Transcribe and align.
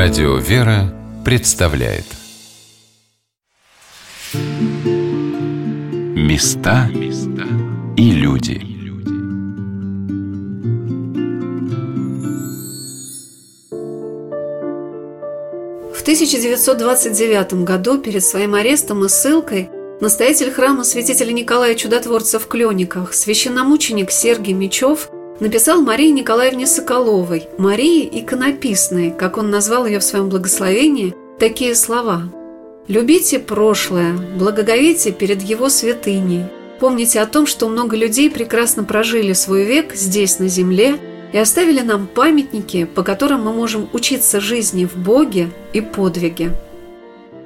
Радио 0.00 0.36
«Вера» 0.36 0.94
представляет. 1.24 2.04
Места 6.14 6.88
и 7.96 8.12
люди. 8.12 8.60
В 15.92 16.02
1929 16.02 17.64
году 17.64 17.98
перед 17.98 18.22
своим 18.22 18.54
арестом 18.54 19.04
и 19.04 19.08
ссылкой 19.08 19.68
настоятель 20.00 20.52
храма 20.52 20.84
святителя 20.84 21.32
Николая 21.32 21.74
Чудотворца 21.74 22.38
в 22.38 22.46
Клёниках, 22.46 23.14
священномученик 23.14 24.12
Сергий 24.12 24.52
Мечев– 24.52 25.10
написал 25.40 25.82
Марии 25.82 26.10
Николаевне 26.10 26.66
Соколовой, 26.66 27.48
Марии 27.58 28.08
иконописной, 28.20 29.10
как 29.10 29.38
он 29.38 29.50
назвал 29.50 29.86
ее 29.86 30.00
в 30.00 30.04
своем 30.04 30.28
благословении, 30.28 31.14
такие 31.38 31.74
слова. 31.74 32.22
«Любите 32.88 33.38
прошлое, 33.38 34.14
благоговейте 34.38 35.12
перед 35.12 35.42
его 35.42 35.68
святыней. 35.68 36.44
Помните 36.80 37.20
о 37.20 37.26
том, 37.26 37.46
что 37.46 37.68
много 37.68 37.96
людей 37.96 38.30
прекрасно 38.30 38.84
прожили 38.84 39.32
свой 39.32 39.64
век 39.64 39.94
здесь, 39.94 40.38
на 40.38 40.48
земле, 40.48 40.96
и 41.32 41.38
оставили 41.38 41.80
нам 41.82 42.06
памятники, 42.06 42.86
по 42.86 43.02
которым 43.02 43.44
мы 43.44 43.52
можем 43.52 43.88
учиться 43.92 44.40
жизни 44.40 44.86
в 44.86 44.96
Боге 44.96 45.50
и 45.74 45.82
подвиге. 45.82 46.52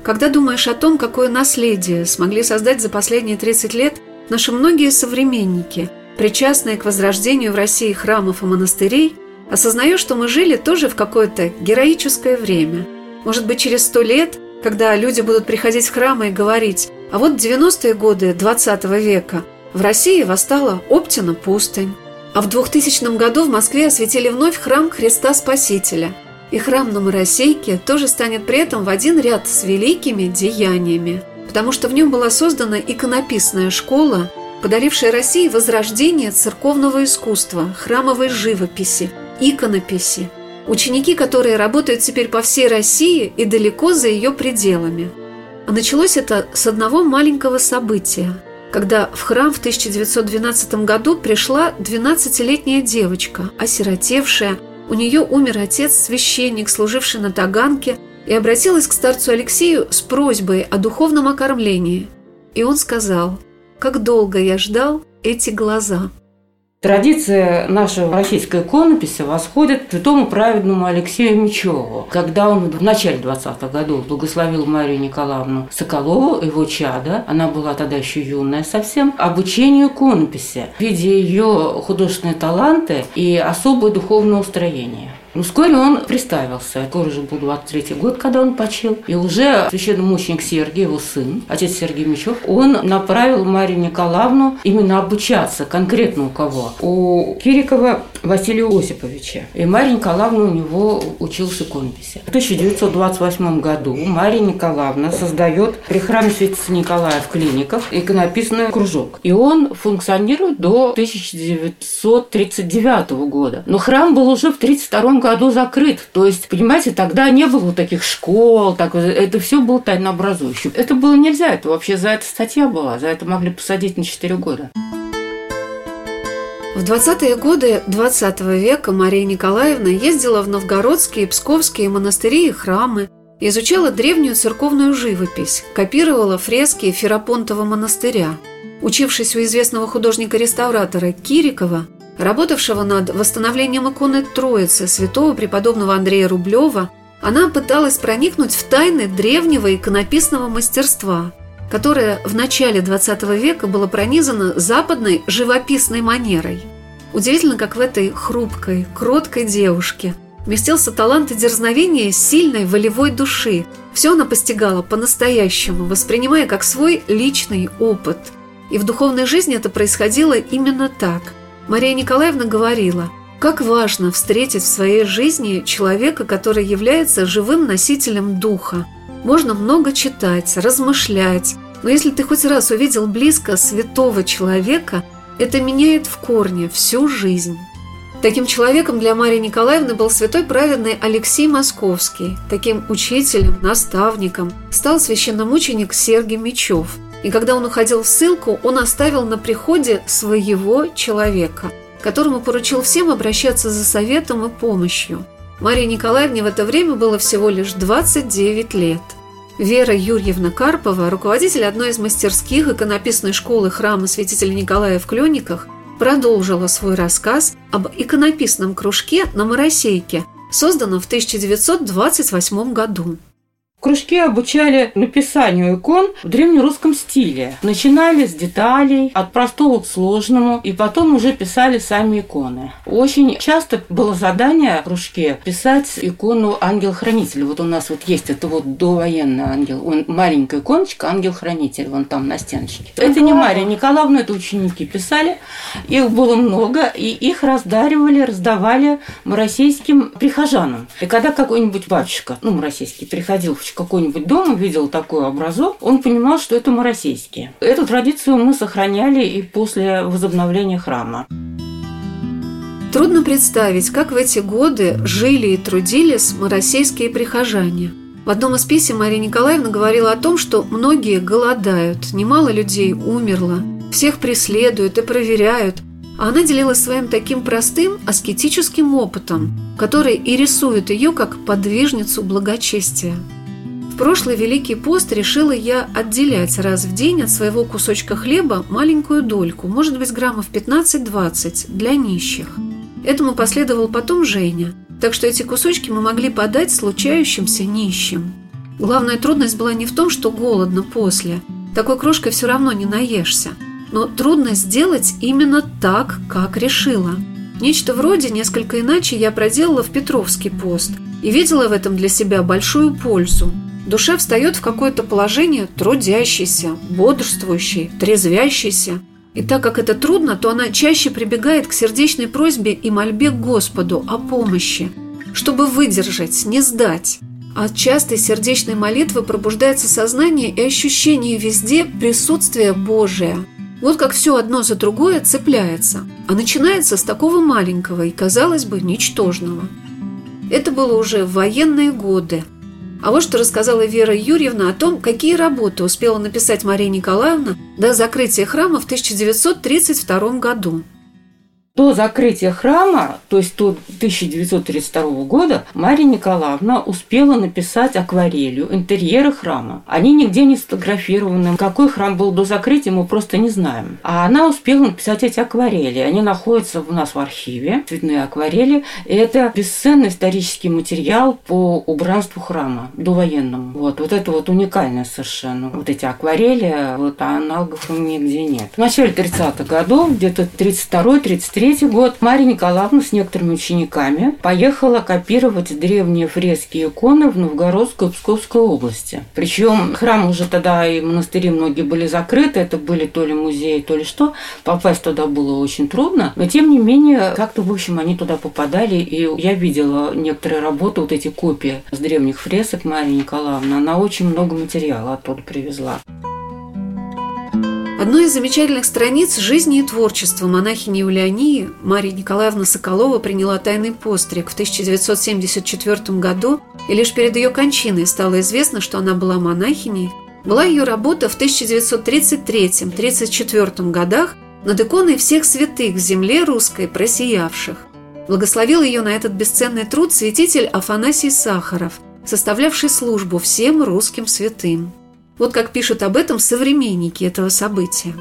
Когда 0.04 0.28
думаешь 0.28 0.68
о 0.68 0.74
том, 0.74 0.98
какое 0.98 1.28
наследие 1.28 2.06
смогли 2.06 2.44
создать 2.44 2.80
за 2.80 2.88
последние 2.88 3.36
30 3.36 3.74
лет 3.74 3.94
наши 4.28 4.52
многие 4.52 4.90
современники– 4.90 5.90
причастные 6.16 6.76
к 6.76 6.84
возрождению 6.84 7.52
в 7.52 7.56
России 7.56 7.92
храмов 7.92 8.42
и 8.42 8.46
монастырей, 8.46 9.16
осознаю, 9.50 9.98
что 9.98 10.14
мы 10.14 10.28
жили 10.28 10.56
тоже 10.56 10.88
в 10.88 10.94
какое-то 10.94 11.48
героическое 11.60 12.36
время. 12.36 12.86
Может 13.24 13.46
быть, 13.46 13.60
через 13.60 13.86
сто 13.86 14.02
лет, 14.02 14.38
когда 14.62 14.94
люди 14.96 15.20
будут 15.20 15.46
приходить 15.46 15.86
в 15.86 15.92
храмы 15.92 16.28
и 16.28 16.32
говорить, 16.32 16.90
а 17.10 17.18
вот 17.18 17.32
90-е 17.32 17.94
годы 17.94 18.34
20 18.34 18.84
века 18.84 19.44
в 19.72 19.82
России 19.82 20.22
восстала 20.22 20.82
Оптина 20.88 21.34
пустынь, 21.34 21.94
а 22.34 22.40
в 22.40 22.48
2000 22.48 23.16
году 23.16 23.44
в 23.44 23.50
Москве 23.50 23.88
осветили 23.88 24.28
вновь 24.28 24.56
храм 24.56 24.90
Христа 24.90 25.34
Спасителя. 25.34 26.14
И 26.50 26.58
храм 26.58 26.92
на 26.92 27.00
Моросейке 27.00 27.80
тоже 27.84 28.08
станет 28.08 28.46
при 28.46 28.58
этом 28.58 28.84
в 28.84 28.88
один 28.88 29.18
ряд 29.18 29.48
с 29.48 29.64
великими 29.64 30.24
деяниями, 30.24 31.22
потому 31.46 31.72
что 31.72 31.88
в 31.88 31.94
нем 31.94 32.10
была 32.10 32.28
создана 32.30 32.78
иконописная 32.78 33.70
школа– 33.70 34.30
подарившая 34.62 35.10
России 35.10 35.48
возрождение 35.48 36.30
церковного 36.30 37.04
искусства, 37.04 37.74
храмовой 37.76 38.28
живописи, 38.28 39.10
иконописи. 39.40 40.30
Ученики, 40.68 41.14
которые 41.14 41.56
работают 41.56 42.00
теперь 42.00 42.28
по 42.28 42.40
всей 42.40 42.68
России 42.68 43.32
и 43.36 43.44
далеко 43.44 43.92
за 43.92 44.08
ее 44.08 44.30
пределами. 44.30 45.10
А 45.66 45.72
началось 45.72 46.16
это 46.16 46.46
с 46.54 46.68
одного 46.68 47.02
маленького 47.02 47.58
события, 47.58 48.32
когда 48.70 49.10
в 49.12 49.20
храм 49.22 49.52
в 49.52 49.58
1912 49.58 50.74
году 50.84 51.16
пришла 51.16 51.72
12-летняя 51.80 52.80
девочка, 52.80 53.50
осиротевшая, 53.58 54.58
у 54.88 54.94
нее 54.94 55.20
умер 55.20 55.58
отец, 55.58 55.94
священник, 55.94 56.68
служивший 56.68 57.20
на 57.20 57.32
Таганке, 57.32 57.96
и 58.26 58.34
обратилась 58.34 58.86
к 58.86 58.92
старцу 58.92 59.32
Алексею 59.32 59.88
с 59.90 60.00
просьбой 60.00 60.62
о 60.62 60.78
духовном 60.78 61.26
окормлении. 61.26 62.08
И 62.54 62.62
он 62.62 62.76
сказал– 62.76 63.40
как 63.82 64.04
долго 64.04 64.38
я 64.38 64.58
ждал 64.58 65.02
эти 65.24 65.50
глаза. 65.50 66.12
Традиция 66.80 67.66
нашего 67.66 68.12
российской 68.12 68.60
иконописи 68.62 69.22
восходит 69.22 69.86
к 69.86 69.90
святому 69.90 70.26
праведному 70.26 70.84
Алексею 70.86 71.42
Мечеву. 71.42 72.06
Когда 72.08 72.48
он 72.48 72.70
в 72.70 72.80
начале 72.80 73.18
20-х 73.18 73.66
годов 73.68 74.06
благословил 74.06 74.66
Марию 74.66 75.00
Николаевну 75.00 75.68
Соколову, 75.72 76.44
его 76.44 76.64
чада, 76.64 77.24
она 77.26 77.48
была 77.48 77.74
тогда 77.74 77.96
еще 77.96 78.20
юная 78.22 78.62
совсем, 78.62 79.14
обучению 79.18 79.88
иконописи, 79.88 80.66
видя 80.78 81.08
ее 81.08 81.82
художественные 81.84 82.36
таланты 82.36 83.04
и 83.16 83.36
особое 83.36 83.90
духовное 83.90 84.38
устроение. 84.38 85.11
Ну, 85.34 85.42
вскоре 85.42 85.76
он 85.76 86.04
приставился. 86.04 86.80
Это 86.80 86.98
уже 86.98 87.22
был 87.22 87.38
23 87.38 87.94
год, 87.96 88.18
когда 88.18 88.42
он 88.42 88.52
почил. 88.54 88.98
И 89.06 89.14
уже 89.14 89.66
священномученик 89.70 90.42
Сергий, 90.42 90.82
его 90.82 90.98
сын, 90.98 91.42
отец 91.48 91.72
Сергей 91.72 92.04
Мечев, 92.04 92.36
он 92.46 92.72
направил 92.82 93.42
Марию 93.44 93.78
Николаевну 93.78 94.58
именно 94.62 94.98
обучаться 94.98 95.64
конкретно 95.64 96.26
у 96.26 96.28
кого? 96.28 96.74
У 96.80 97.38
Кирикова 97.42 98.02
Василия 98.22 98.66
Осиповича. 98.66 99.44
И 99.54 99.64
Мария 99.64 99.96
Николаевна 99.96 100.44
у 100.44 100.52
него 100.52 101.02
учился 101.18 101.64
иконописи. 101.64 102.20
В 102.26 102.28
1928 102.28 103.60
году 103.60 103.96
Мария 103.96 104.40
Николаевна 104.40 105.12
создает 105.12 105.78
при 105.88 105.98
храме 105.98 106.28
Святителя 106.30 106.76
Николая 106.76 107.22
в 107.22 107.28
клиниках 107.28 107.84
иконописный 107.90 108.70
кружок. 108.70 109.18
И 109.22 109.32
он 109.32 109.72
функционирует 109.74 110.60
до 110.60 110.90
1939 110.90 113.10
года. 113.28 113.62
Но 113.64 113.78
храм 113.78 114.14
был 114.14 114.28
уже 114.28 114.52
в 114.52 114.56
1932 114.56 115.14
году 115.14 115.21
закрыт. 115.50 116.00
То 116.12 116.26
есть, 116.26 116.48
понимаете, 116.48 116.90
тогда 116.90 117.30
не 117.30 117.46
было 117.46 117.72
таких 117.72 118.02
школ, 118.02 118.74
так, 118.76 118.94
это 118.94 119.40
все 119.40 119.60
было 119.60 119.80
тайнообразующим. 119.80 120.72
Это 120.74 120.94
было 120.94 121.14
нельзя, 121.14 121.48
это 121.54 121.68
вообще 121.68 121.96
за 121.96 122.10
это 122.10 122.24
статья 122.24 122.68
была, 122.68 122.98
за 122.98 123.08
это 123.08 123.24
могли 123.24 123.50
посадить 123.50 123.96
на 123.96 124.04
4 124.04 124.36
года. 124.36 124.70
В 126.74 126.84
20-е 126.84 127.36
годы 127.36 127.82
20 127.86 128.40
века 128.40 128.92
Мария 128.92 129.24
Николаевна 129.24 129.90
ездила 129.90 130.40
в 130.42 130.48
новгородские 130.48 131.26
и 131.26 131.28
псковские 131.28 131.90
монастыри 131.90 132.48
и 132.48 132.50
храмы, 132.50 133.10
изучала 133.40 133.90
древнюю 133.90 134.34
церковную 134.34 134.94
живопись, 134.94 135.64
копировала 135.74 136.38
фрески 136.38 136.90
Ферапонтова 136.90 137.64
монастыря. 137.64 138.36
Учившись 138.80 139.36
у 139.36 139.42
известного 139.42 139.86
художника-реставратора 139.86 141.12
Кирикова, 141.12 141.86
работавшего 142.18 142.82
над 142.82 143.10
восстановлением 143.10 143.90
иконы 143.90 144.22
Троицы 144.22 144.86
святого 144.86 145.34
преподобного 145.34 145.94
Андрея 145.94 146.28
Рублева, 146.28 146.90
она 147.20 147.48
пыталась 147.48 147.98
проникнуть 147.98 148.54
в 148.54 148.64
тайны 148.64 149.06
древнего 149.06 149.74
иконописного 149.74 150.48
мастерства, 150.48 151.32
которое 151.70 152.20
в 152.24 152.34
начале 152.34 152.80
XX 152.80 153.38
века 153.38 153.66
было 153.66 153.86
пронизано 153.86 154.58
западной 154.58 155.22
живописной 155.26 156.00
манерой. 156.00 156.62
Удивительно, 157.12 157.56
как 157.56 157.76
в 157.76 157.80
этой 157.80 158.10
хрупкой, 158.10 158.86
кроткой 158.94 159.44
девушке 159.44 160.14
вместился 160.44 160.90
талант 160.90 161.30
и 161.30 161.36
дерзновение 161.36 162.10
сильной 162.10 162.64
волевой 162.64 163.12
души. 163.12 163.64
Все 163.92 164.12
она 164.12 164.24
постигала 164.24 164.82
по-настоящему, 164.82 165.84
воспринимая 165.84 166.46
как 166.46 166.64
свой 166.64 167.04
личный 167.06 167.70
опыт. 167.78 168.18
И 168.70 168.78
в 168.78 168.84
духовной 168.84 169.26
жизни 169.26 169.54
это 169.54 169.68
происходило 169.68 170.32
именно 170.32 170.88
так– 170.88 171.22
Мария 171.68 171.94
Николаевна 171.94 172.44
говорила, 172.44 173.10
как 173.38 173.60
важно 173.60 174.10
встретить 174.10 174.62
в 174.62 174.66
своей 174.66 175.04
жизни 175.04 175.62
человека, 175.64 176.24
который 176.24 176.64
является 176.64 177.26
живым 177.26 177.66
носителем 177.66 178.40
духа. 178.40 178.86
Можно 179.24 179.54
много 179.54 179.92
читать, 179.92 180.56
размышлять, 180.56 181.54
но 181.82 181.90
если 181.90 182.10
ты 182.10 182.24
хоть 182.24 182.44
раз 182.44 182.70
увидел 182.70 183.06
близко 183.06 183.56
святого 183.56 184.24
человека, 184.24 185.04
это 185.38 185.60
меняет 185.60 186.06
в 186.06 186.18
корне 186.18 186.68
всю 186.68 187.08
жизнь. 187.08 187.58
Таким 188.22 188.46
человеком 188.46 189.00
для 189.00 189.16
Марии 189.16 189.38
Николаевны 189.38 189.94
был 189.94 190.08
святой 190.10 190.44
праведный 190.44 190.96
Алексей 191.00 191.48
Московский. 191.48 192.38
Таким 192.48 192.84
учителем, 192.88 193.58
наставником 193.62 194.52
стал 194.70 195.00
священномученик 195.00 195.92
Сергий 195.92 196.36
Мечев– 196.36 196.86
и 197.22 197.30
когда 197.30 197.54
он 197.54 197.64
уходил 197.64 198.02
в 198.02 198.06
ссылку, 198.06 198.58
он 198.62 198.78
оставил 198.78 199.24
на 199.24 199.38
приходе 199.38 200.02
своего 200.06 200.86
человека, 200.86 201.70
которому 202.00 202.40
поручил 202.40 202.82
всем 202.82 203.10
обращаться 203.10 203.70
за 203.70 203.84
советом 203.84 204.44
и 204.44 204.48
помощью. 204.48 205.24
Марии 205.60 205.84
Николаевне 205.84 206.42
в 206.42 206.46
это 206.46 206.64
время 206.64 206.96
было 206.96 207.18
всего 207.18 207.48
лишь 207.48 207.72
29 207.74 208.74
лет. 208.74 209.00
Вера 209.58 209.94
Юрьевна 209.94 210.50
Карпова, 210.50 211.08
руководитель 211.10 211.64
одной 211.64 211.90
из 211.90 211.98
мастерских 211.98 212.68
иконописной 212.68 213.32
школы 213.32 213.70
храма 213.70 214.08
святителя 214.08 214.52
Николая 214.52 214.98
в 214.98 215.06
Клёниках, 215.06 215.68
продолжила 215.98 216.66
свой 216.66 216.96
рассказ 216.96 217.54
об 217.70 217.86
иконописном 217.96 218.74
кружке 218.74 219.26
на 219.34 219.44
Моросейке, 219.44 220.24
созданном 220.50 221.00
в 221.00 221.06
1928 221.06 222.72
году. 222.72 223.18
Кружки 223.82 224.16
обучали 224.16 224.92
написанию 224.94 225.76
икон 225.76 226.12
в 226.22 226.28
древнерусском 226.28 226.94
стиле. 226.94 227.56
Начинали 227.62 228.26
с 228.26 228.34
деталей, 228.34 229.10
от 229.12 229.32
простого 229.32 229.80
к 229.80 229.86
сложному, 229.86 230.60
и 230.62 230.72
потом 230.72 231.16
уже 231.16 231.32
писали 231.32 231.78
сами 231.78 232.20
иконы. 232.20 232.72
Очень 232.86 233.36
часто 233.38 233.82
было 233.88 234.14
задание 234.14 234.80
в 234.80 234.84
кружке 234.84 235.38
писать 235.44 235.98
икону 236.00 236.56
ангел-хранитель. 236.60 237.44
Вот 237.44 237.58
у 237.58 237.64
нас 237.64 237.90
вот 237.90 238.04
есть 238.06 238.30
это 238.30 238.46
вот 238.46 238.76
довоенный 238.76 239.44
ангел. 239.44 239.86
Он 239.86 240.04
маленькая 240.06 240.60
иконочка, 240.60 241.08
ангел-хранитель, 241.08 241.88
вон 241.88 242.04
там 242.04 242.28
на 242.28 242.38
стеночке. 242.38 242.92
Это 242.96 243.20
не 243.20 243.32
Мария 243.32 243.64
Николаевна, 243.64 244.20
это 244.20 244.32
ученики 244.32 244.86
писали. 244.86 245.38
Их 245.88 246.08
было 246.10 246.36
много, 246.36 246.86
и 246.86 247.08
их 247.08 247.42
раздаривали, 247.42 248.20
раздавали 248.20 249.00
российским 249.24 250.10
прихожанам. 250.10 250.86
И 251.00 251.06
когда 251.06 251.32
какой-нибудь 251.32 251.88
батюшка, 251.88 252.38
ну, 252.42 252.60
российский, 252.60 253.06
приходил 253.06 253.56
в 253.56 253.71
какой-нибудь 253.72 254.26
дом, 254.26 254.54
увидел 254.54 254.88
такой 254.88 255.26
образок, 255.26 255.76
он 255.80 256.02
понимал, 256.02 256.38
что 256.38 256.56
это 256.56 256.70
маросейские. 256.70 257.52
Эту 257.60 257.86
традицию 257.86 258.36
мы 258.36 258.54
сохраняли 258.54 259.24
и 259.24 259.42
после 259.42 260.02
возобновления 260.02 260.78
храма. 260.78 261.26
Трудно 262.92 263.22
представить, 263.22 263.88
как 263.88 264.12
в 264.12 264.16
эти 264.16 264.40
годы 264.40 264.98
жили 265.04 265.48
и 265.48 265.56
трудились 265.56 266.34
маросейские 266.38 267.08
прихожане. 267.08 267.92
В 268.26 268.30
одном 268.30 268.54
из 268.54 268.64
писем 268.64 268.98
Мария 268.98 269.18
Николаевна 269.18 269.70
говорила 269.70 270.12
о 270.12 270.16
том, 270.16 270.36
что 270.36 270.62
многие 270.62 271.18
голодают, 271.18 272.12
немало 272.12 272.50
людей 272.50 272.92
умерло, 272.92 273.62
всех 273.90 274.18
преследуют 274.18 274.98
и 274.98 275.02
проверяют, 275.02 275.82
а 276.18 276.28
она 276.28 276.42
делилась 276.42 276.84
своим 276.84 277.08
таким 277.08 277.42
простым 277.42 277.98
аскетическим 278.06 278.94
опытом, 278.94 279.58
который 279.78 280.14
и 280.14 280.36
рисует 280.36 280.90
ее 280.90 281.12
как 281.12 281.44
подвижницу 281.44 282.22
благочестия. 282.22 283.16
Прошлый 284.02 284.34
Великий 284.34 284.74
пост 284.74 285.12
решила 285.12 285.52
я 285.52 285.88
отделять 285.94 286.58
раз 286.58 286.86
в 286.86 286.92
день 286.92 287.22
от 287.22 287.30
своего 287.30 287.64
кусочка 287.64 288.16
хлеба 288.16 288.66
маленькую 288.68 289.22
дольку, 289.22 289.68
может 289.68 289.96
быть, 289.96 290.10
граммов 290.10 290.46
15-20, 290.52 291.66
для 291.68 291.94
нищих. 291.94 292.48
Этому 293.04 293.36
последовал 293.36 293.86
потом 293.86 294.24
Женя, 294.24 294.74
так 295.00 295.14
что 295.14 295.28
эти 295.28 295.44
кусочки 295.44 295.90
мы 295.90 296.00
могли 296.00 296.30
подать 296.30 296.72
случающимся 296.72 297.62
нищим. 297.62 298.32
Главная 298.80 299.18
трудность 299.18 299.56
была 299.56 299.72
не 299.72 299.86
в 299.86 299.94
том, 299.94 300.10
что 300.10 300.32
голодно 300.32 300.82
после. 300.82 301.40
Такой 301.72 301.96
крошкой 301.96 302.32
все 302.32 302.48
равно 302.48 302.72
не 302.72 302.86
наешься– 302.86 303.50
но 303.92 304.06
трудно 304.06 304.54
сделать 304.54 305.14
именно 305.20 305.62
так, 305.80 306.18
как 306.28 306.56
решила. 306.56 307.14
Нечто 307.60 307.94
вроде 307.94 308.30
несколько 308.30 308.80
иначе 308.80 309.16
я 309.16 309.30
проделала 309.30 309.82
в 309.82 309.90
Петровский 309.90 310.50
пост 310.50 310.90
и 311.22 311.30
видела 311.30 311.68
в 311.68 311.72
этом 311.72 311.96
для 311.96 312.08
себя 312.08 312.42
большую 312.42 312.94
пользу. 312.94 313.52
Душа 313.86 314.16
встает 314.16 314.56
в 314.56 314.60
какое-то 314.60 315.02
положение 315.02 315.66
трудящейся, 315.66 316.76
бодрствующей, 316.90 317.90
трезвящейся. 317.98 319.00
И 319.34 319.42
так 319.42 319.62
как 319.62 319.78
это 319.78 319.94
трудно, 319.94 320.36
то 320.36 320.50
она 320.50 320.70
чаще 320.70 321.10
прибегает 321.10 321.66
к 321.66 321.72
сердечной 321.72 322.28
просьбе 322.28 322.72
и 322.72 322.90
мольбе 322.90 323.30
к 323.30 323.40
Господу 323.40 324.04
о 324.06 324.18
помощи, 324.18 324.92
чтобы 325.32 325.66
выдержать, 325.66 326.44
не 326.44 326.60
сдать. 326.60 327.20
От 327.56 327.74
частой 327.74 328.18
сердечной 328.18 328.74
молитвы 328.74 329.22
пробуждается 329.22 329.88
сознание 329.88 330.50
и 330.50 330.62
ощущение 330.62 331.36
везде 331.38 331.84
присутствия 331.84 332.72
Божия– 332.72 333.44
вот 333.82 333.96
как 333.96 334.12
все 334.12 334.36
одно 334.36 334.62
за 334.62 334.76
другое 334.76 335.18
цепляется, 335.18 336.06
а 336.28 336.34
начинается 336.34 336.96
с 336.96 337.02
такого 337.02 337.40
маленького 337.40 338.02
и, 338.02 338.12
казалось 338.12 338.64
бы, 338.64 338.80
ничтожного. 338.80 339.68
Это 340.52 340.70
было 340.70 340.96
уже 340.96 341.24
в 341.24 341.32
военные 341.32 341.90
годы. 341.90 342.44
А 343.02 343.10
вот 343.10 343.24
что 343.24 343.36
рассказала 343.36 343.84
Вера 343.84 344.14
Юрьевна 344.14 344.70
о 344.70 344.72
том, 344.72 345.00
какие 345.00 345.34
работы 345.34 345.82
успела 345.82 346.18
написать 346.18 346.62
Мария 346.62 346.88
Николаевна 346.88 347.56
до 347.76 347.94
закрытия 347.94 348.46
храма 348.46 348.80
в 348.80 348.84
1932 348.84 350.38
году. 350.38 350.84
До 351.74 351.94
закрытия 351.94 352.50
храма, 352.50 353.16
то 353.30 353.38
есть 353.38 353.56
до 353.56 353.70
1932 353.70 355.24
года, 355.24 355.64
Мария 355.72 356.04
Николаевна 356.04 356.82
успела 356.82 357.34
написать 357.34 357.96
акварелью 357.96 358.68
интерьеры 358.70 359.32
храма. 359.32 359.82
Они 359.86 360.12
нигде 360.12 360.44
не 360.44 360.58
сфотографированы. 360.58 361.56
Какой 361.56 361.88
храм 361.88 362.18
был 362.18 362.30
до 362.30 362.44
закрытия, 362.44 362.92
мы 362.92 363.06
просто 363.06 363.38
не 363.38 363.48
знаем. 363.48 363.96
А 364.02 364.26
она 364.26 364.48
успела 364.48 364.84
написать 364.84 365.22
эти 365.22 365.40
акварели. 365.40 366.00
Они 366.00 366.20
находятся 366.20 366.82
у 366.86 366.92
нас 366.92 367.14
в 367.14 367.18
архиве, 367.18 367.84
цветные 367.88 368.22
акварели. 368.22 368.84
И 369.06 369.14
это 369.14 369.50
бесценный 369.54 370.08
исторический 370.08 370.68
материал 370.68 371.38
по 371.46 371.82
убранству 371.86 372.42
храма, 372.42 372.90
довоенному. 372.98 373.78
Вот, 373.78 373.98
вот 373.98 374.12
это 374.12 374.30
вот 374.30 374.50
уникальное 374.50 375.06
совершенно. 375.06 375.70
Вот 375.70 375.88
эти 375.88 376.04
акварели, 376.04 376.96
вот 376.98 377.22
аналогов 377.22 377.88
нигде 377.88 378.44
нет. 378.44 378.68
В 378.74 378.78
начале 378.78 379.10
30-х 379.10 379.64
годов, 379.64 380.10
где-то 380.16 380.42
32-33 380.42 381.61
1933 381.62 381.88
год 381.88 382.16
Мария 382.20 382.44
Николаевна 382.44 383.00
с 383.00 383.12
некоторыми 383.12 383.54
учениками 383.54 384.36
поехала 384.42 384.98
копировать 384.98 385.78
древние 385.78 386.26
фрески 386.26 386.78
и 386.78 386.86
иконы 386.86 387.30
в 387.30 387.38
Новгородской 387.38 388.08
и 388.08 388.10
Псковской 388.10 388.60
области. 388.60 389.22
Причем 389.32 389.94
храм 389.94 390.28
уже 390.28 390.48
тогда 390.48 390.84
и 390.84 391.00
монастыри 391.00 391.50
многие 391.50 391.82
были 391.82 392.08
закрыты, 392.08 392.58
это 392.58 392.78
были 392.78 393.06
то 393.06 393.24
ли 393.24 393.32
музеи, 393.32 393.80
то 393.80 393.94
ли 393.94 394.02
что. 394.02 394.32
Попасть 394.64 395.04
туда 395.04 395.28
было 395.28 395.60
очень 395.60 395.88
трудно, 395.88 396.32
но 396.34 396.46
тем 396.46 396.68
не 396.68 396.80
менее, 396.80 397.32
как-то, 397.36 397.62
в 397.62 397.70
общем, 397.70 398.00
они 398.00 398.16
туда 398.16 398.36
попадали, 398.36 398.96
и 398.96 399.28
я 399.40 399.54
видела 399.54 400.12
некоторые 400.12 400.62
работы, 400.62 401.00
вот 401.00 401.12
эти 401.12 401.28
копии 401.28 401.82
с 401.92 401.98
древних 401.98 402.40
фресок 402.40 402.84
Марии 402.84 403.14
Николаевны, 403.14 403.74
она 403.74 403.98
очень 403.98 404.28
много 404.28 404.56
материала 404.56 405.14
оттуда 405.14 405.42
привезла. 405.42 406.00
Одной 408.02 408.24
из 408.24 408.32
замечательных 408.32 408.84
страниц 408.84 409.38
жизни 409.38 409.78
и 409.78 409.82
творчества 409.84 410.48
монахини 410.48 410.98
Юлиании 410.98 411.70
Мария 411.82 412.12
Николаевна 412.12 412.64
Соколова 412.64 413.20
приняла 413.20 413.58
тайный 413.58 413.92
постриг 413.92 414.50
в 414.50 414.54
1974 414.54 416.18
году, 416.18 416.60
и 416.88 416.94
лишь 416.94 417.14
перед 417.14 417.36
ее 417.36 417.50
кончиной 417.50 418.08
стало 418.08 418.40
известно, 418.40 418.80
что 418.80 418.98
она 418.98 419.14
была 419.14 419.38
монахиней, 419.38 420.10
была 420.44 420.64
ее 420.64 420.82
работа 420.82 421.28
в 421.28 421.40
1933-34 421.40 423.90
годах 423.92 424.34
над 424.64 424.80
иконой 424.80 425.16
всех 425.16 425.44
святых 425.44 425.94
в 425.94 425.98
земле 425.98 426.42
русской 426.42 426.88
просиявших. 426.88 427.76
Благословил 428.26 428.82
ее 428.82 429.02
на 429.02 429.14
этот 429.14 429.30
бесценный 429.30 429.84
труд 429.84 430.12
святитель 430.12 430.66
Афанасий 430.66 431.30
Сахаров, 431.30 432.00
составлявший 432.26 432.88
службу 432.88 433.38
всем 433.38 433.80
русским 433.80 434.26
святым. 434.26 434.92
Вот 435.42 435.52
как 435.52 435.70
пишут 435.70 436.04
об 436.04 436.16
этом 436.16 436.38
современники 436.38 437.24
этого 437.24 437.48
события. 437.48 438.14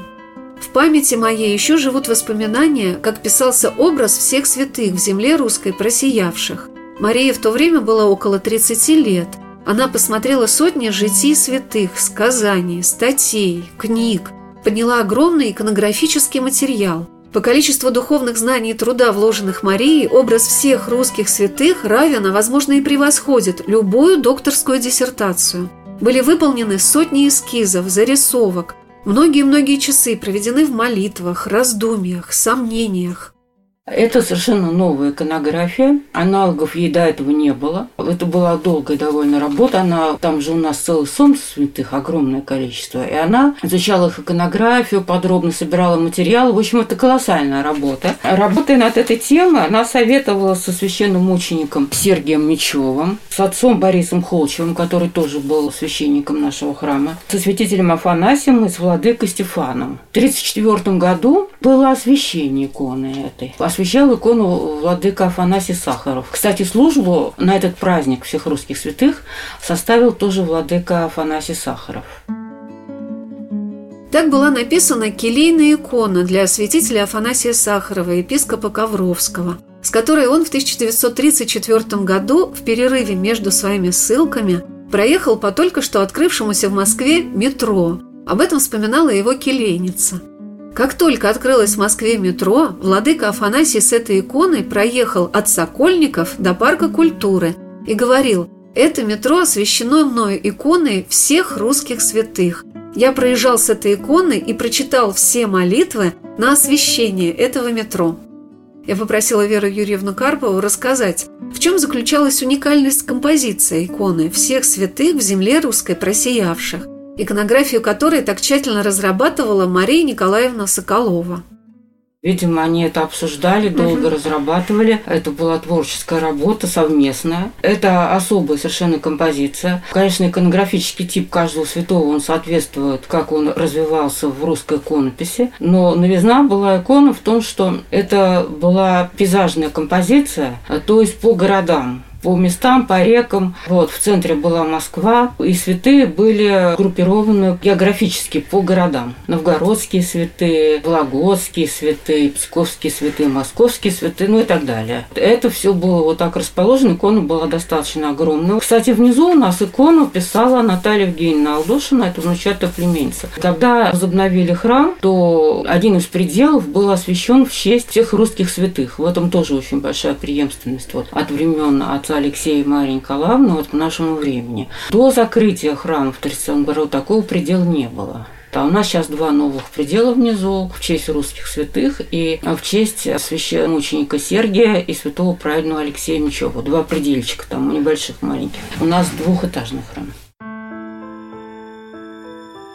В 0.60 0.70
памяти 0.70 1.14
моей 1.14 1.52
еще 1.52 1.76
живут 1.76 2.08
воспоминания, 2.08 2.96
как 2.96 3.22
писался 3.22 3.72
образ 3.78 4.18
всех 4.18 4.44
святых 4.44 4.94
в 4.94 4.98
земле 4.98 5.36
русской 5.36 5.72
просиявших. 5.72 6.68
Марии 6.98 7.30
в 7.30 7.38
то 7.38 7.52
время 7.52 7.80
было 7.80 8.06
около 8.06 8.40
30 8.40 8.88
лет. 9.06 9.28
Она 9.64 9.86
посмотрела 9.86 10.46
сотни 10.46 10.88
житий 10.88 11.36
святых, 11.36 11.96
сказаний, 11.96 12.82
статей, 12.82 13.70
книг, 13.78 14.32
подняла 14.64 14.98
огромный 14.98 15.52
иконографический 15.52 16.40
материал. 16.40 17.06
По 17.32 17.38
количеству 17.38 17.92
духовных 17.92 18.36
знаний 18.36 18.72
и 18.72 18.74
труда, 18.74 19.12
вложенных 19.12 19.62
Марией, 19.62 20.08
образ 20.08 20.42
всех 20.42 20.88
русских 20.88 21.28
святых 21.28 21.84
равен, 21.84 22.26
а 22.26 22.32
возможно 22.32 22.72
и 22.72 22.80
превосходит 22.80 23.68
любую 23.68 24.20
докторскую 24.20 24.80
диссертацию– 24.80 25.70
были 26.00 26.20
выполнены 26.20 26.78
сотни 26.78 27.28
эскизов, 27.28 27.88
зарисовок. 27.88 28.76
Многие-многие 29.04 29.78
часы 29.78 30.16
проведены 30.16 30.64
в 30.64 30.70
молитвах, 30.70 31.46
раздумьях, 31.46 32.32
сомнениях. 32.32 33.31
Это 33.84 34.22
совершенно 34.22 34.70
новая 34.70 35.10
иконография. 35.10 35.98
Аналогов 36.12 36.76
ей 36.76 36.88
до 36.88 37.00
этого 37.00 37.32
не 37.32 37.52
было. 37.52 37.88
Это 37.98 38.26
была 38.26 38.56
долгая 38.56 38.96
довольно 38.96 39.40
работа. 39.40 39.80
Она, 39.80 40.16
там 40.20 40.40
же 40.40 40.52
у 40.52 40.56
нас 40.56 40.76
целый 40.76 41.08
сон 41.08 41.36
святых, 41.36 41.92
огромное 41.92 42.42
количество. 42.42 43.04
И 43.04 43.12
она 43.12 43.56
изучала 43.60 44.06
их 44.06 44.20
иконографию, 44.20 45.02
подробно 45.02 45.50
собирала 45.50 45.96
материалы. 45.96 46.52
В 46.52 46.60
общем, 46.60 46.78
это 46.78 46.94
колоссальная 46.94 47.64
работа. 47.64 48.14
Работая 48.22 48.76
над 48.76 48.96
этой 48.96 49.16
темой, 49.16 49.66
она 49.66 49.84
советовала 49.84 50.54
со 50.54 50.70
священным 50.70 51.24
мучеником 51.24 51.88
Сергием 51.90 52.48
Мечевым, 52.48 53.18
с 53.30 53.40
отцом 53.40 53.80
Борисом 53.80 54.22
Холчевым, 54.22 54.76
который 54.76 55.08
тоже 55.08 55.40
был 55.40 55.72
священником 55.72 56.40
нашего 56.40 56.72
храма, 56.72 57.18
со 57.26 57.36
святителем 57.36 57.90
Афанасием 57.90 58.64
и 58.64 58.68
с 58.68 58.78
владыкой 58.78 59.28
Стефаном. 59.28 59.98
В 60.12 60.16
1934 60.16 60.98
году 60.98 61.50
было 61.60 61.90
освящение 61.90 62.66
иконы 62.66 63.26
этой 63.26 63.54
освящал 63.72 64.14
икону 64.14 64.80
владыка 64.80 65.26
Афанасий 65.26 65.74
Сахаров. 65.74 66.26
Кстати, 66.30 66.62
службу 66.62 67.32
на 67.38 67.56
этот 67.56 67.76
праздник 67.76 68.24
всех 68.24 68.46
русских 68.46 68.76
святых 68.76 69.22
составил 69.62 70.12
тоже 70.12 70.42
владыка 70.42 71.06
Афанасий 71.06 71.54
Сахаров. 71.54 72.04
Так 74.12 74.28
была 74.28 74.50
написана 74.50 75.10
келейная 75.10 75.74
икона 75.76 76.22
для 76.22 76.46
святителя 76.46 77.04
Афанасия 77.04 77.54
Сахарова, 77.54 78.10
епископа 78.10 78.68
Ковровского, 78.68 79.56
с 79.82 79.88
которой 79.88 80.26
он 80.26 80.44
в 80.44 80.48
1934 80.48 82.02
году 82.02 82.52
в 82.52 82.62
перерыве 82.62 83.14
между 83.14 83.50
своими 83.50 83.88
ссылками 83.88 84.62
проехал 84.90 85.38
по 85.38 85.50
только 85.50 85.80
что 85.80 86.02
открывшемуся 86.02 86.68
в 86.68 86.74
Москве 86.74 87.22
метро. 87.22 88.00
Об 88.26 88.40
этом 88.42 88.58
вспоминала 88.58 89.08
его 89.08 89.32
келейница. 89.32 90.20
Как 90.74 90.94
только 90.94 91.28
открылось 91.28 91.74
в 91.74 91.78
Москве 91.78 92.16
метро, 92.16 92.70
владыка 92.80 93.28
Афанасий 93.28 93.80
с 93.80 93.92
этой 93.92 94.20
иконой 94.20 94.64
проехал 94.64 95.28
от 95.32 95.48
Сокольников 95.48 96.34
до 96.38 96.54
Парка 96.54 96.88
культуры 96.88 97.54
и 97.86 97.92
говорил 97.94 98.48
«Это 98.74 99.02
метро 99.02 99.40
освящено 99.40 100.06
мною 100.06 100.40
иконой 100.42 101.04
всех 101.10 101.58
русских 101.58 102.00
святых. 102.00 102.64
Я 102.94 103.12
проезжал 103.12 103.58
с 103.58 103.68
этой 103.68 103.94
иконой 103.94 104.38
и 104.38 104.54
прочитал 104.54 105.12
все 105.12 105.46
молитвы 105.46 106.14
на 106.38 106.52
освящение 106.52 107.32
этого 107.32 107.70
метро». 107.70 108.16
Я 108.86 108.96
попросила 108.96 109.46
Веру 109.46 109.68
Юрьевну 109.68 110.14
Карпову 110.14 110.60
рассказать, 110.60 111.26
в 111.54 111.58
чем 111.58 111.78
заключалась 111.78 112.42
уникальность 112.42 113.02
композиции 113.02 113.84
иконы 113.84 114.30
всех 114.30 114.64
святых 114.64 115.16
в 115.16 115.20
земле 115.20 115.60
русской 115.60 115.94
просиявших, 115.94 116.88
иконографию 117.22 117.82
которой 117.82 118.22
так 118.22 118.40
тщательно 118.40 118.82
разрабатывала 118.82 119.66
Мария 119.66 120.04
Николаевна 120.04 120.66
Соколова. 120.66 121.42
Видимо, 122.22 122.62
они 122.62 122.84
это 122.84 123.02
обсуждали, 123.02 123.68
долго 123.68 124.06
угу. 124.06 124.10
разрабатывали. 124.10 125.02
Это 125.06 125.32
была 125.32 125.58
творческая 125.58 126.20
работа 126.20 126.68
совместная. 126.68 127.50
Это 127.62 128.14
особая 128.14 128.58
совершенно 128.58 129.00
композиция. 129.00 129.82
Конечно, 129.90 130.28
иконографический 130.28 131.04
тип 131.04 131.30
каждого 131.30 131.64
святого, 131.64 132.06
он 132.06 132.20
соответствует, 132.20 133.06
как 133.08 133.32
он 133.32 133.48
развивался 133.48 134.28
в 134.28 134.44
русской 134.44 134.78
иконописи. 134.78 135.50
Но 135.58 135.96
новизна 135.96 136.44
была 136.44 136.80
икона 136.80 137.12
в 137.12 137.18
том, 137.18 137.42
что 137.42 137.80
это 137.90 138.46
была 138.48 139.10
пейзажная 139.16 139.70
композиция, 139.70 140.60
то 140.86 141.00
есть 141.00 141.18
по 141.18 141.34
городам 141.34 142.04
по 142.22 142.36
местам, 142.36 142.86
по 142.86 143.02
рекам. 143.02 143.54
Вот, 143.68 143.90
в 143.90 143.98
центре 143.98 144.34
была 144.34 144.64
Москва, 144.64 145.34
и 145.38 145.54
святые 145.54 146.06
были 146.06 146.76
группированы 146.76 147.58
географически 147.62 148.40
по 148.40 148.62
городам. 148.62 149.14
Новгородские 149.26 150.02
святые, 150.02 150.80
Вологодские 150.84 151.68
святые, 151.68 152.30
Псковские 152.30 152.92
святые, 152.92 153.28
Московские 153.28 153.92
святые, 153.92 154.30
ну 154.30 154.40
и 154.40 154.44
так 154.44 154.64
далее. 154.64 155.06
Это 155.14 155.50
все 155.50 155.72
было 155.72 156.02
вот 156.02 156.18
так 156.18 156.36
расположено, 156.36 156.94
икона 156.94 157.20
была 157.20 157.46
достаточно 157.46 158.10
огромная. 158.10 158.60
Кстати, 158.60 158.90
внизу 158.90 159.30
у 159.30 159.34
нас 159.34 159.60
икону 159.60 160.06
писала 160.06 160.62
Наталья 160.62 161.06
Евгеньевна 161.06 161.56
Алдошина, 161.56 162.04
это 162.04 162.20
внучатая 162.20 162.70
племенница. 162.70 163.28
Когда 163.40 163.90
возобновили 163.90 164.52
храм, 164.52 164.94
то 165.00 165.64
один 165.66 165.96
из 165.96 166.04
пределов 166.06 166.68
был 166.68 166.90
освящен 166.90 167.46
в 167.46 167.52
честь 167.52 167.90
всех 167.90 168.12
русских 168.12 168.50
святых. 168.50 168.98
В 168.98 169.04
этом 169.04 169.30
тоже 169.30 169.54
очень 169.54 169.80
большая 169.80 170.14
преемственность 170.14 170.94
вот, 170.94 171.06
от 171.10 171.30
времен 171.30 171.82
отца 171.82 172.11
отца 172.12 172.16
Алексея 172.16 172.62
и 172.62 172.66
Марии 172.66 172.94
Николаевны 172.94 173.54
вот 173.54 173.68
к 173.68 173.72
нашему 173.72 174.14
времени. 174.16 174.68
До 174.90 175.10
закрытия 175.10 175.74
храма 175.74 176.12
в 176.12 176.18
37 176.18 176.64
году 176.64 176.86
такого 176.86 177.22
предела 177.22 177.64
не 177.64 177.88
было. 177.88 178.26
А 178.54 178.66
у 178.66 178.70
нас 178.70 178.86
сейчас 178.86 179.06
два 179.06 179.30
новых 179.30 179.64
предела 179.70 180.12
внизу 180.12 180.70
в 180.76 180.80
честь 180.80 181.08
русских 181.08 181.46
святых 181.46 182.02
и 182.10 182.38
в 182.42 182.60
честь 182.60 183.08
священномученика 183.18 184.18
Сергия 184.18 184.76
и 184.76 184.92
святого 184.92 185.34
праведного 185.34 185.80
Алексея 185.80 186.20
Мечева. 186.20 186.62
Два 186.62 186.82
предельчика 186.82 187.46
там, 187.48 187.72
небольших, 187.72 188.20
маленьких. 188.20 188.60
У 188.80 188.84
нас 188.84 189.08
двухэтажный 189.24 189.80
храм. 189.92 190.12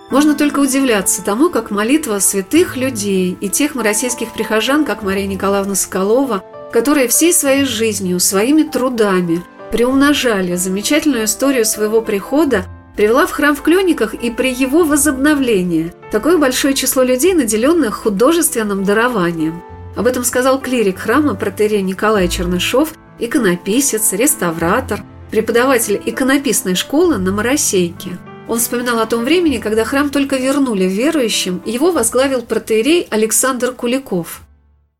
Можно 0.09 0.35
только 0.35 0.61
удивляться 0.61 1.23
тому, 1.23 1.49
как 1.49 1.69
молитва 1.69 2.19
святых 2.19 2.75
людей 2.75 3.37
и 3.39 3.49
тех 3.49 3.75
российских 3.75 4.33
прихожан, 4.33 4.83
как 4.83 5.03
Мария 5.03 5.27
Николаевна 5.27 5.75
Соколова– 5.75 6.43
которые 6.71 7.07
всей 7.07 7.33
своей 7.33 7.65
жизнью, 7.65 8.19
своими 8.19 8.63
трудами 8.63 9.43
приумножали 9.71 10.55
замечательную 10.55 11.25
историю 11.25 11.65
своего 11.65 12.01
прихода, 12.01 12.65
привела 12.95 13.25
в 13.25 13.31
храм 13.31 13.55
в 13.55 13.61
Клёниках 13.61 14.13
и 14.13 14.31
при 14.31 14.53
его 14.53 14.83
возобновлении 14.83 15.93
такое 16.11 16.37
большое 16.37 16.73
число 16.73 17.03
людей, 17.03 17.33
наделенных 17.33 17.95
художественным 17.95 18.83
дарованием. 18.83 19.61
Об 19.95 20.07
этом 20.07 20.23
сказал 20.23 20.59
клирик 20.59 20.99
храма 20.99 21.35
протерей 21.35 21.81
Николай 21.81 22.27
Чернышов, 22.27 22.93
иконописец, 23.19 24.13
реставратор, 24.13 25.03
преподаватель 25.31 26.01
иконописной 26.05 26.75
школы 26.75 27.17
на 27.17 27.31
Моросейке. 27.31 28.17
Он 28.47 28.59
вспоминал 28.59 28.99
о 28.99 29.05
том 29.05 29.25
времени, 29.25 29.57
когда 29.57 29.83
храм 29.83 30.09
только 30.09 30.37
вернули 30.37 30.85
верующим, 30.85 31.61
его 31.65 31.91
возглавил 31.91 32.41
протеерей 32.43 33.07
Александр 33.09 33.73
Куликов– 33.73 34.41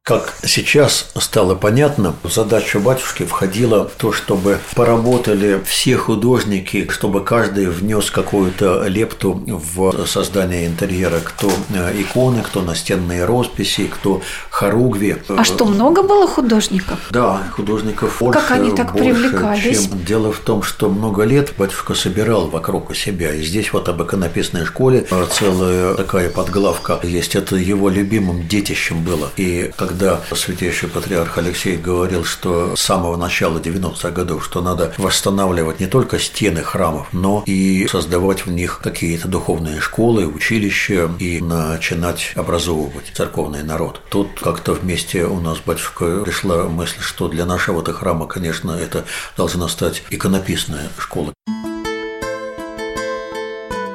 как 0.08 0.36
сейчас 0.42 1.10
стало 1.18 1.54
понятно, 1.56 2.16
в 2.24 2.32
задачу 2.32 2.80
батюшки 2.80 3.26
входило 3.26 3.92
то, 3.98 4.14
чтобы 4.14 4.60
поработали 4.74 5.62
все 5.66 5.98
художники, 5.98 6.88
чтобы 6.90 7.26
каждый 7.26 7.66
внес 7.66 8.10
какую-то 8.10 8.88
лепту 8.88 9.34
в 9.46 10.08
создание 10.08 10.66
интерьера. 10.66 11.20
Кто 11.20 11.52
э, 11.74 11.92
иконы, 12.02 12.42
кто 12.42 12.62
настенные 12.62 13.26
росписи, 13.26 13.88
кто 13.88 14.22
хоругви. 14.50 15.18
А 15.28 15.44
что, 15.44 15.66
много 15.66 16.04
было 16.04 16.26
художников? 16.26 17.00
Да, 17.10 17.44
художников 17.52 18.20
больше. 18.22 18.40
Как 18.40 18.52
они 18.52 18.72
так 18.72 18.94
больше, 18.94 19.10
привлекались? 19.10 19.90
Чем... 19.90 20.06
Дело 20.06 20.32
в 20.32 20.40
том, 20.40 20.64
что 20.64 20.90
много 20.90 21.24
лет 21.24 21.52
батюшка 21.58 21.96
собирал 21.96 22.48
вокруг 22.48 22.96
себя. 22.96 23.34
И 23.34 23.44
здесь 23.44 23.74
вот 23.74 23.90
об 23.90 24.02
иконописной 24.02 24.66
школе 24.66 25.06
целая 25.32 25.96
такая 25.96 26.30
подглавка 26.30 26.98
есть. 27.04 27.36
Это 27.36 27.58
его 27.58 27.90
любимым 27.90 28.48
детищем 28.48 29.04
было. 29.04 29.32
И 29.36 29.70
когда 29.76 29.97
когда 29.98 30.22
святейший 30.36 30.90
патриарх 30.90 31.40
Алексей 31.40 31.76
говорил, 31.76 32.24
что 32.24 32.76
с 32.76 32.82
самого 32.82 33.16
начала 33.18 33.58
90-х 33.58 34.12
годов, 34.12 34.46
что 34.46 34.62
надо 34.62 34.94
восстанавливать 35.00 35.80
не 35.80 35.88
только 35.88 36.20
стены 36.20 36.62
храмов, 36.62 37.08
но 37.14 37.44
и 37.48 37.88
создавать 37.90 38.46
в 38.46 38.52
них 38.52 38.80
какие-то 38.84 39.28
духовные 39.28 39.80
школы, 39.80 40.28
училища 40.28 41.10
и 41.18 41.42
начинать 41.42 42.34
образовывать 42.36 43.12
церковный 43.16 43.64
народ. 43.64 44.00
Тут 44.12 44.40
как-то 44.40 44.74
вместе 44.74 45.26
у 45.26 45.40
нас 45.40 45.58
батюшка 45.66 46.20
пришла 46.20 46.66
мысль, 46.66 47.00
что 47.00 47.28
для 47.28 47.48
нашего-то 47.48 47.92
храма, 47.92 48.28
конечно, 48.28 48.74
это 48.74 49.04
должна 49.36 49.68
стать 49.68 50.04
иконописная 50.12 50.90
школа. 51.00 51.34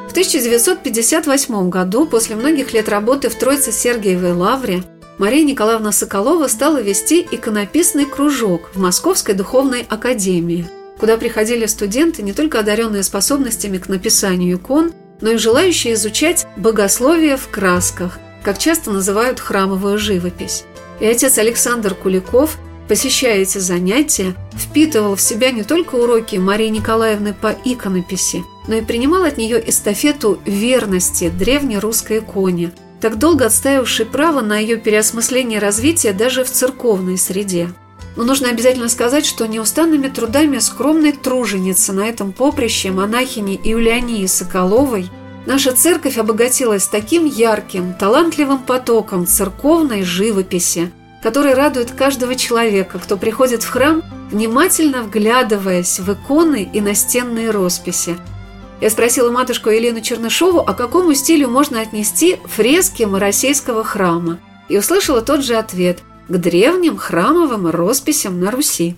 В 0.08 0.10
1958 0.10 1.70
году, 1.70 2.06
после 2.06 2.34
многих 2.34 2.72
лет 2.72 2.88
работы 2.88 3.28
в 3.30 3.38
Троице-Сергиевой 3.38 4.32
лавре, 4.32 4.82
Мария 5.18 5.44
Николаевна 5.44 5.92
Соколова 5.92 6.48
стала 6.48 6.80
вести 6.80 7.26
иконописный 7.30 8.06
кружок 8.06 8.70
в 8.74 8.80
Московской 8.80 9.34
духовной 9.34 9.84
академии, 9.88 10.66
куда 10.98 11.18
приходили 11.18 11.66
студенты, 11.66 12.22
не 12.22 12.32
только 12.32 12.60
одаренные 12.60 13.02
способностями 13.02 13.78
к 13.78 13.88
написанию 13.88 14.56
икон, 14.56 14.92
но 15.20 15.32
и 15.32 15.36
желающие 15.36 15.94
изучать 15.94 16.46
богословие 16.56 17.36
в 17.36 17.48
красках, 17.48 18.18
как 18.42 18.58
часто 18.58 18.90
называют 18.90 19.38
храмовую 19.38 19.98
живопись. 19.98 20.64
И 20.98 21.06
отец 21.06 21.36
Александр 21.38 21.94
Куликов, 21.94 22.56
посещая 22.88 23.38
эти 23.38 23.58
занятия, 23.58 24.34
впитывал 24.54 25.16
в 25.16 25.20
себя 25.20 25.50
не 25.50 25.62
только 25.62 25.96
уроки 25.96 26.36
Марии 26.36 26.68
Николаевны 26.68 27.34
по 27.34 27.54
иконописи, 27.64 28.42
но 28.66 28.76
и 28.76 28.80
принимал 28.80 29.24
от 29.24 29.36
нее 29.36 29.62
эстафету 29.68 30.40
верности 30.46 31.28
древней 31.28 31.78
русской 31.78 32.18
иконе– 32.18 32.72
так 33.02 33.18
долго 33.18 33.46
отстаивавший 33.46 34.06
право 34.06 34.42
на 34.42 34.56
ее 34.58 34.76
переосмысление 34.76 35.58
и 35.58 35.60
развитие 35.60 36.12
даже 36.12 36.44
в 36.44 36.50
церковной 36.50 37.18
среде. 37.18 37.68
Но 38.14 38.22
нужно 38.22 38.48
обязательно 38.48 38.88
сказать, 38.88 39.26
что 39.26 39.48
неустанными 39.48 40.06
трудами 40.06 40.58
скромной 40.58 41.10
труженицы 41.10 41.92
на 41.92 42.06
этом 42.06 42.32
поприще 42.32 42.92
монахини 42.92 43.60
Иулиании 43.64 44.24
Соколовой 44.26 45.10
наша 45.46 45.72
церковь 45.72 46.16
обогатилась 46.16 46.86
таким 46.86 47.24
ярким, 47.24 47.92
талантливым 47.94 48.60
потоком 48.60 49.26
церковной 49.26 50.04
живописи, 50.04 50.92
который 51.24 51.54
радует 51.54 51.90
каждого 51.90 52.36
человека, 52.36 53.00
кто 53.00 53.16
приходит 53.16 53.64
в 53.64 53.70
храм, 53.70 54.04
внимательно 54.30 55.02
вглядываясь 55.02 55.98
в 55.98 56.12
иконы 56.12 56.70
и 56.72 56.80
настенные 56.80 57.50
росписи– 57.50 58.16
я 58.82 58.90
спросила 58.90 59.30
матушку 59.30 59.70
Елену 59.70 60.02
Чернышову, 60.02 60.60
а 60.60 60.74
какому 60.74 61.14
стилю 61.14 61.48
можно 61.48 61.80
отнести 61.80 62.36
фрески 62.44 63.04
Моросейского 63.04 63.82
храма, 63.82 64.38
и 64.68 64.76
услышала 64.76 65.22
тот 65.22 65.42
же 65.42 65.54
ответ– 65.54 66.00
к 66.28 66.38
древним 66.38 66.96
храмовым 66.96 67.68
росписям 67.68 68.40
на 68.40 68.50
Руси. 68.50 68.96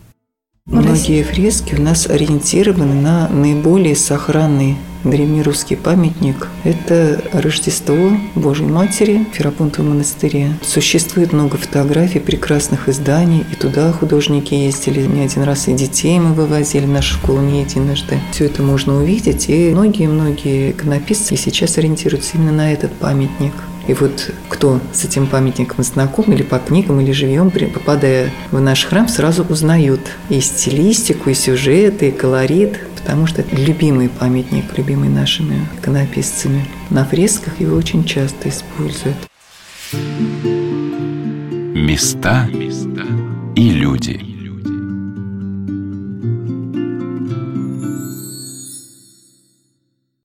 Многие 0.67 1.23
фрески 1.23 1.75
у 1.75 1.83
нас 1.83 2.07
ориентированы 2.07 2.95
на 2.95 3.29
наиболее 3.29 3.97
сохранный 3.97 4.76
древнерусский 5.04 5.76
памятник– 5.76 6.49
это 6.64 7.23
Рождество 7.32 8.12
Божьей 8.34 8.66
Матери 8.66 9.26
в 9.30 9.37
Ферапонтовом 9.37 9.90
монастыре. 9.90 10.52
Существует 10.62 11.32
много 11.32 11.56
фотографий, 11.56 12.20
прекрасных 12.20 12.88
изданий, 12.88 13.44
и 13.52 13.54
туда 13.54 13.92
художники 13.92 14.54
ездили 14.54 15.06
не 15.06 15.23
один 15.23 15.42
раз, 15.42 15.68
и 15.68 15.73
детей 15.73 16.18
мы 16.18 16.34
вывозили 16.34 16.87
в 16.87 16.90
нашу 16.90 17.14
школу 17.14 17.40
не 17.40 17.62
единожды. 17.62 18.18
Все 18.32 18.46
это 18.46 18.62
можно 18.62 18.96
увидеть, 18.96 19.49
и 19.49 19.70
многие-многие 19.70 20.70
иконописцы 20.70 21.37
сейчас 21.37 21.78
ориентируются 21.78 22.37
именно 22.37 22.52
на 22.52 22.73
этот 22.73 22.92
памятник. 22.92 23.52
И 23.87 23.92
вот 23.92 24.30
кто 24.49 24.80
с 24.94 25.04
этим 25.04 25.26
памятником 25.26 25.84
знаком, 25.84 26.32
или 26.32 26.42
по 26.42 26.58
книгам, 26.58 27.00
или 27.00 27.12
живьем, 27.12 27.50
попадая 27.50 28.30
в 28.50 28.58
наш 28.58 28.87
храм, 28.87 29.08
сразу 29.08 29.44
узнают 29.44 30.00
и 30.30 30.40
стилистику, 30.40 31.28
и 31.28 31.34
сюжеты, 31.34 32.08
и 32.08 32.12
колорит, 32.12 32.80
потому 33.04 33.26
что 33.26 33.42
это 33.42 33.54
любимый 33.56 34.08
памятник, 34.08 34.64
любимый 34.78 35.11
нашими 35.11 35.66
иконописцами. 35.78 36.64
На 36.88 37.04
фресках 37.04 37.61
его 37.61 37.76
очень 37.76 38.02
часто 38.04 38.49
используют. 38.49 39.16
Места 41.75 42.49
и 43.54 43.68
люди. 43.68 44.34